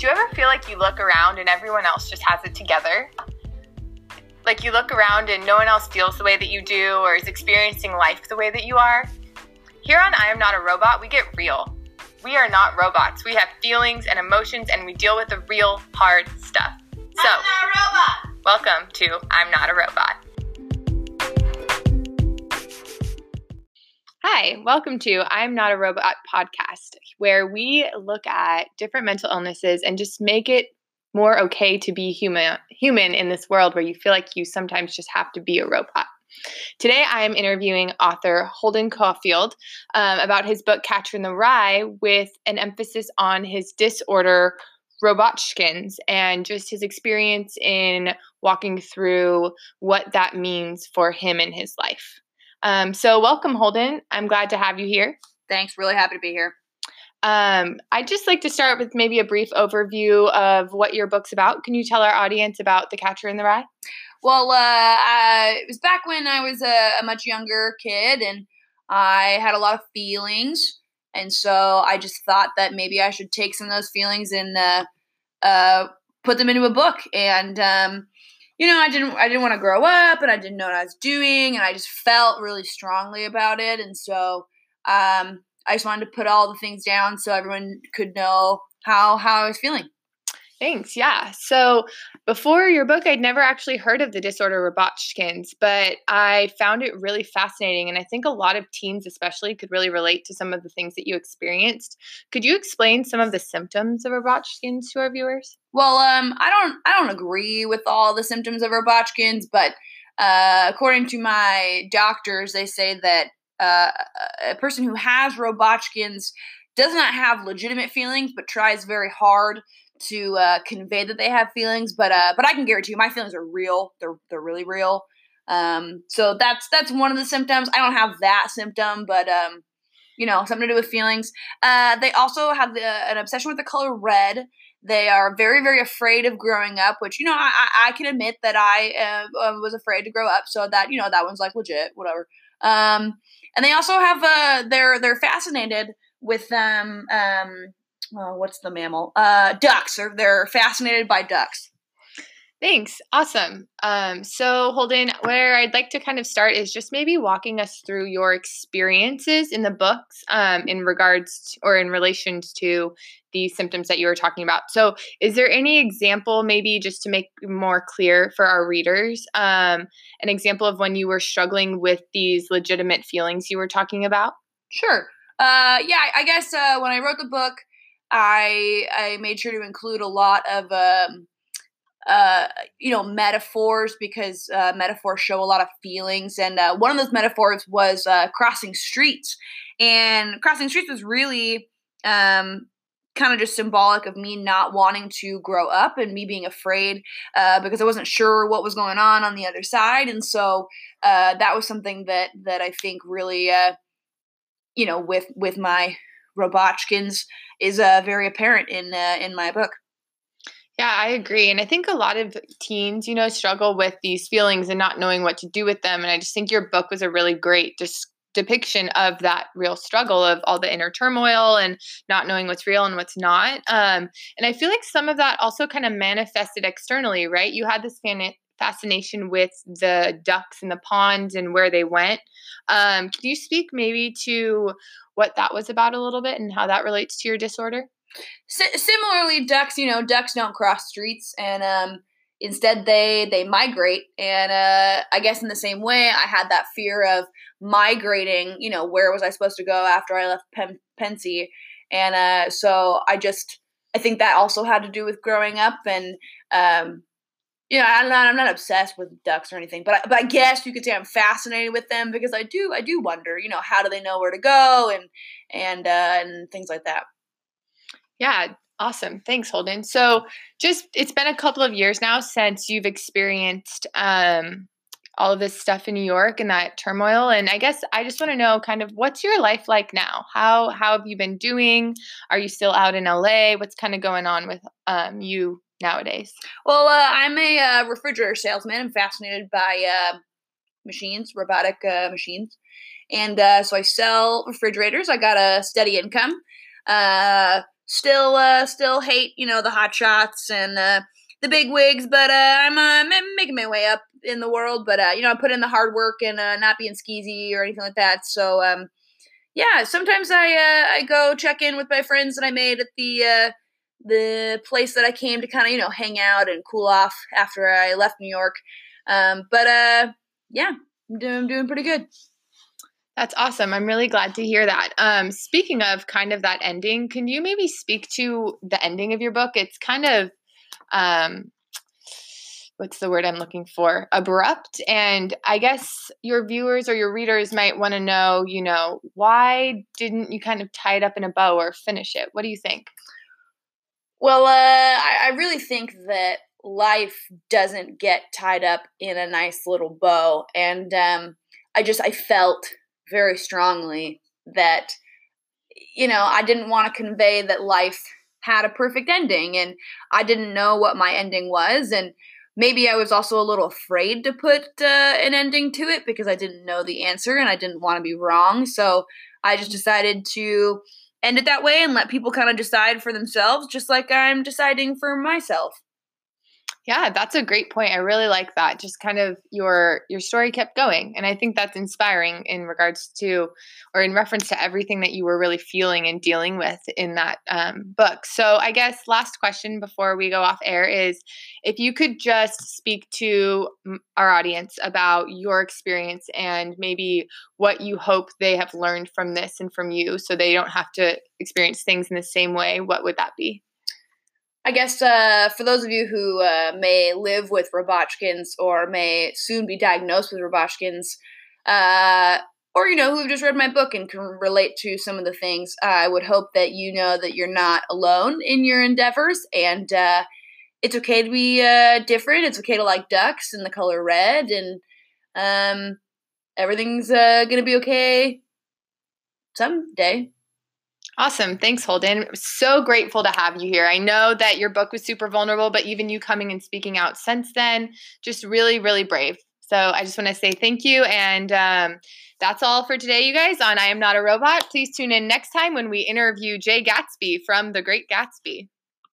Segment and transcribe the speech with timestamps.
[0.00, 3.10] Do you ever feel like you look around and everyone else just has it together?
[4.46, 7.16] Like you look around and no one else feels the way that you do or
[7.16, 9.04] is experiencing life the way that you are?
[9.82, 11.76] Here on I Am Not a Robot, we get real.
[12.24, 13.26] We are not robots.
[13.26, 16.72] We have feelings and emotions and we deal with the real hard stuff.
[16.94, 18.42] So, I'm not a robot.
[18.46, 20.24] welcome to I'm Not a Robot.
[24.40, 29.82] Hi, welcome to I'm Not a Robot podcast, where we look at different mental illnesses
[29.82, 30.68] and just make it
[31.12, 34.96] more okay to be human human in this world where you feel like you sometimes
[34.96, 36.06] just have to be a robot.
[36.78, 39.56] Today, I am interviewing author Holden Caulfield
[39.92, 44.54] um, about his book Catcher in the Rye, with an emphasis on his disorder
[45.04, 51.74] Robotchkins and just his experience in walking through what that means for him in his
[51.78, 52.22] life.
[52.62, 54.02] Um, so, welcome, Holden.
[54.10, 55.18] I'm glad to have you here.
[55.48, 55.74] Thanks.
[55.78, 56.54] Really happy to be here.
[57.22, 61.32] Um, I'd just like to start with maybe a brief overview of what your book's
[61.32, 61.64] about.
[61.64, 63.64] Can you tell our audience about The Catcher in the Rye?
[64.22, 68.46] Well, uh, I, it was back when I was a, a much younger kid, and
[68.88, 70.80] I had a lot of feelings,
[71.14, 74.56] and so I just thought that maybe I should take some of those feelings and
[74.56, 74.84] uh,
[75.42, 75.88] uh,
[76.24, 76.96] put them into a book.
[77.12, 78.06] And um,
[78.60, 80.76] you know, I didn't I didn't want to grow up, and I didn't know what
[80.76, 84.46] I was doing, and I just felt really strongly about it, and so
[84.86, 89.16] um, I just wanted to put all the things down so everyone could know how
[89.16, 89.88] how I was feeling.
[90.60, 90.94] Thanks.
[90.94, 91.30] Yeah.
[91.30, 91.86] So
[92.26, 96.92] before your book, I'd never actually heard of the disorder Robotchkins, but I found it
[97.00, 97.88] really fascinating.
[97.88, 100.68] And I think a lot of teens, especially, could really relate to some of the
[100.68, 101.96] things that you experienced.
[102.30, 105.56] Could you explain some of the symptoms of Robotchkins to our viewers?
[105.72, 109.72] Well, um, I don't I don't agree with all the symptoms of Robotchkins, but
[110.18, 113.92] uh, according to my doctors, they say that uh,
[114.46, 116.32] a person who has Robotchkins
[116.76, 119.62] does not have legitimate feelings, but tries very hard
[120.08, 121.92] to uh, convey that they have feelings.
[121.92, 123.92] But uh, but I can guarantee you, my feelings are real.
[124.00, 125.04] They're they're really real.
[125.48, 127.68] Um, so that's that's one of the symptoms.
[127.74, 129.62] I don't have that symptom, but um,
[130.16, 131.32] you know, something to do with feelings.
[131.62, 134.46] Uh, they also have the, an obsession with the color red.
[134.82, 137.50] They are very, very afraid of growing up, which you know I,
[137.88, 140.44] I can admit that I uh, was afraid to grow up.
[140.46, 142.28] So that you know that one's like legit, whatever.
[142.62, 143.14] Um,
[143.56, 145.88] and they also have uh, they're they're fascinated
[146.20, 147.72] with um um
[148.16, 149.12] oh, what's the mammal?
[149.16, 149.98] Uh, ducks.
[149.98, 151.70] Or they're fascinated by ducks.
[152.60, 153.00] Thanks.
[153.10, 153.68] Awesome.
[153.82, 157.82] Um, so, Holden, where I'd like to kind of start is just maybe walking us
[157.86, 162.92] through your experiences in the books um, in regards to, or in relation to
[163.32, 164.64] the symptoms that you were talking about.
[164.68, 169.86] So, is there any example, maybe just to make more clear for our readers, um,
[170.20, 174.34] an example of when you were struggling with these legitimate feelings you were talking about?
[174.68, 175.08] Sure.
[175.38, 177.54] Uh, yeah, I guess uh, when I wrote the book,
[178.10, 181.26] I I made sure to include a lot of um,
[182.06, 182.48] uh,
[182.78, 186.96] you know metaphors because uh, metaphors show a lot of feelings, and uh, one of
[186.96, 189.36] those metaphors was uh, crossing streets,
[189.78, 191.68] and crossing streets was really
[192.04, 192.66] um,
[193.14, 197.02] kind of just symbolic of me not wanting to grow up and me being afraid
[197.36, 200.68] uh, because I wasn't sure what was going on on the other side, and so
[201.02, 203.72] uh, that was something that that I think really uh,
[204.74, 205.96] you know with with my
[206.38, 207.24] Robotchkins
[207.60, 209.70] is uh, very apparent in uh, in my book.
[210.78, 211.50] Yeah, I agree.
[211.50, 214.98] And I think a lot of teens, you know, struggle with these feelings and not
[214.98, 216.00] knowing what to do with them.
[216.00, 219.76] And I just think your book was a really great just depiction of that real
[219.76, 221.76] struggle of all the inner turmoil and
[222.08, 223.58] not knowing what's real and what's not.
[223.68, 224.08] Um,
[224.38, 227.52] and I feel like some of that also kind of manifested externally, right?
[227.52, 232.20] You had this fan- fascination with the ducks in the pond and where they went.
[232.68, 234.72] Um, can you speak maybe to
[235.16, 237.86] what that was about a little bit and how that relates to your disorder?
[238.48, 242.00] S- similarly, ducks, you know, ducks don't cross streets, and um,
[242.40, 244.04] instead they they migrate.
[244.18, 247.24] And uh, I guess in the same way, I had that fear of
[247.60, 248.56] migrating.
[248.58, 251.50] You know, where was I supposed to go after I left Pen- Pencey?
[251.92, 253.60] And uh, so I just
[253.94, 256.16] I think that also had to do with growing up and
[256.52, 257.02] um,
[257.78, 260.66] know, I'm not I'm not obsessed with ducks or anything, but I, but I guess
[260.66, 263.60] you could say I'm fascinated with them because I do I do wonder, you know,
[263.62, 265.08] how do they know where to go and
[265.52, 267.04] and uh, and things like that.
[268.18, 269.22] Yeah, awesome.
[269.24, 269.84] Thanks, Holden.
[269.84, 270.26] So,
[270.60, 274.68] just it's been a couple of years now since you've experienced um,
[275.16, 277.30] all of this stuff in New York and that turmoil.
[277.30, 280.24] And I guess I just want to know, kind of, what's your life like now?
[280.32, 281.94] How how have you been doing?
[282.30, 283.54] Are you still out in LA?
[283.56, 286.32] What's kind of going on with um, you nowadays?
[286.64, 288.80] Well, uh, I'm a uh, refrigerator salesman.
[288.80, 290.18] I'm fascinated by uh,
[290.84, 292.56] machines, robotic uh, machines,
[293.10, 295.08] and uh, so I sell refrigerators.
[295.08, 296.32] I got a steady income.
[296.86, 302.76] Uh, still still hate you know the hot shots and the big wigs, but I'm
[302.76, 303.04] uh,
[303.36, 304.84] making my way up in the world.
[304.86, 307.82] But you know, I put in the hard work and not being skeezy or anything
[307.82, 308.24] like that.
[308.24, 308.88] So um,
[309.54, 313.52] yeah, sometimes I I go check in with my friends that I made at the
[314.04, 317.14] the place that I came to kind of you know hang out and cool off
[317.36, 318.56] after I left New York.
[319.06, 320.12] Um, but uh,
[320.50, 320.72] yeah,
[321.10, 322.06] I'm doing, I'm doing pretty good.
[323.16, 323.74] That's awesome.
[323.74, 324.90] I'm really glad to hear that.
[324.96, 329.20] Um, speaking of kind of that ending, can you maybe speak to the ending of
[329.20, 329.50] your book?
[329.56, 330.30] It's kind of
[330.92, 331.50] um,
[332.80, 334.08] what's the word I'm looking for?
[334.10, 334.80] Abrupt.
[334.88, 339.84] And I guess your viewers or your readers might want to know, you know, why
[339.98, 342.30] didn't you kind of tie it up in a bow or finish it?
[342.32, 342.86] What do you think?
[344.20, 347.16] Well, uh, I, I really think that life
[347.48, 350.44] doesn't get tied up in a nice little bow.
[350.54, 351.36] And um,
[351.74, 352.66] I just, I felt
[353.10, 354.20] very strongly
[354.54, 354.92] that,
[355.96, 358.02] you know, I didn't want to convey that life
[358.42, 359.74] had a perfect ending and
[360.12, 361.92] I didn't know what my ending was.
[361.92, 362.12] And
[362.56, 366.26] maybe I was also a little afraid to put uh, an ending to it because
[366.26, 368.66] I didn't know the answer and I didn't want to be wrong.
[368.66, 369.04] So
[369.44, 370.80] I just decided to
[371.22, 374.42] end it that way and let people kind of decide for themselves, just like I'm
[374.42, 375.74] deciding for myself.
[376.86, 377.92] Yeah, that's a great point.
[377.92, 378.80] I really like that.
[378.80, 383.08] Just kind of your your story kept going, and I think that's inspiring in regards
[383.18, 383.48] to,
[383.94, 387.40] or in reference to everything that you were really feeling and dealing with in that
[387.50, 388.24] um, book.
[388.24, 391.20] So, I guess last question before we go off air is,
[391.64, 393.68] if you could just speak to
[394.16, 397.28] our audience about your experience and maybe
[397.58, 400.90] what you hope they have learned from this and from you, so they don't have
[400.94, 402.80] to experience things in the same way.
[402.80, 403.62] What would that be?
[404.70, 409.32] I guess uh, for those of you who uh, may live with Robotchkins or may
[409.34, 411.16] soon be diagnosed with Robotchkins,
[411.66, 412.38] uh,
[412.72, 415.32] or you know who've just read my book and can relate to some of the
[415.32, 419.92] things, I would hope that you know that you're not alone in your endeavors, and
[419.92, 420.22] uh,
[420.82, 422.44] it's okay to be uh, different.
[422.44, 424.80] It's okay to like ducks and the color red, and
[425.34, 425.98] um,
[426.56, 428.40] everything's uh, gonna be okay
[429.56, 430.30] someday.
[431.18, 431.58] Awesome.
[431.58, 432.26] Thanks, Holden.
[432.34, 433.86] So grateful to have you here.
[433.86, 437.18] I know that your book was super vulnerable, but even you coming and speaking out
[437.18, 437.90] since then,
[438.22, 439.36] just really, really brave.
[439.60, 441.04] So I just want to say thank you.
[441.04, 442.00] And um,
[442.40, 444.68] that's all for today, you guys, on I Am Not a Robot.
[444.70, 448.68] Please tune in next time when we interview Jay Gatsby from The Great Gatsby.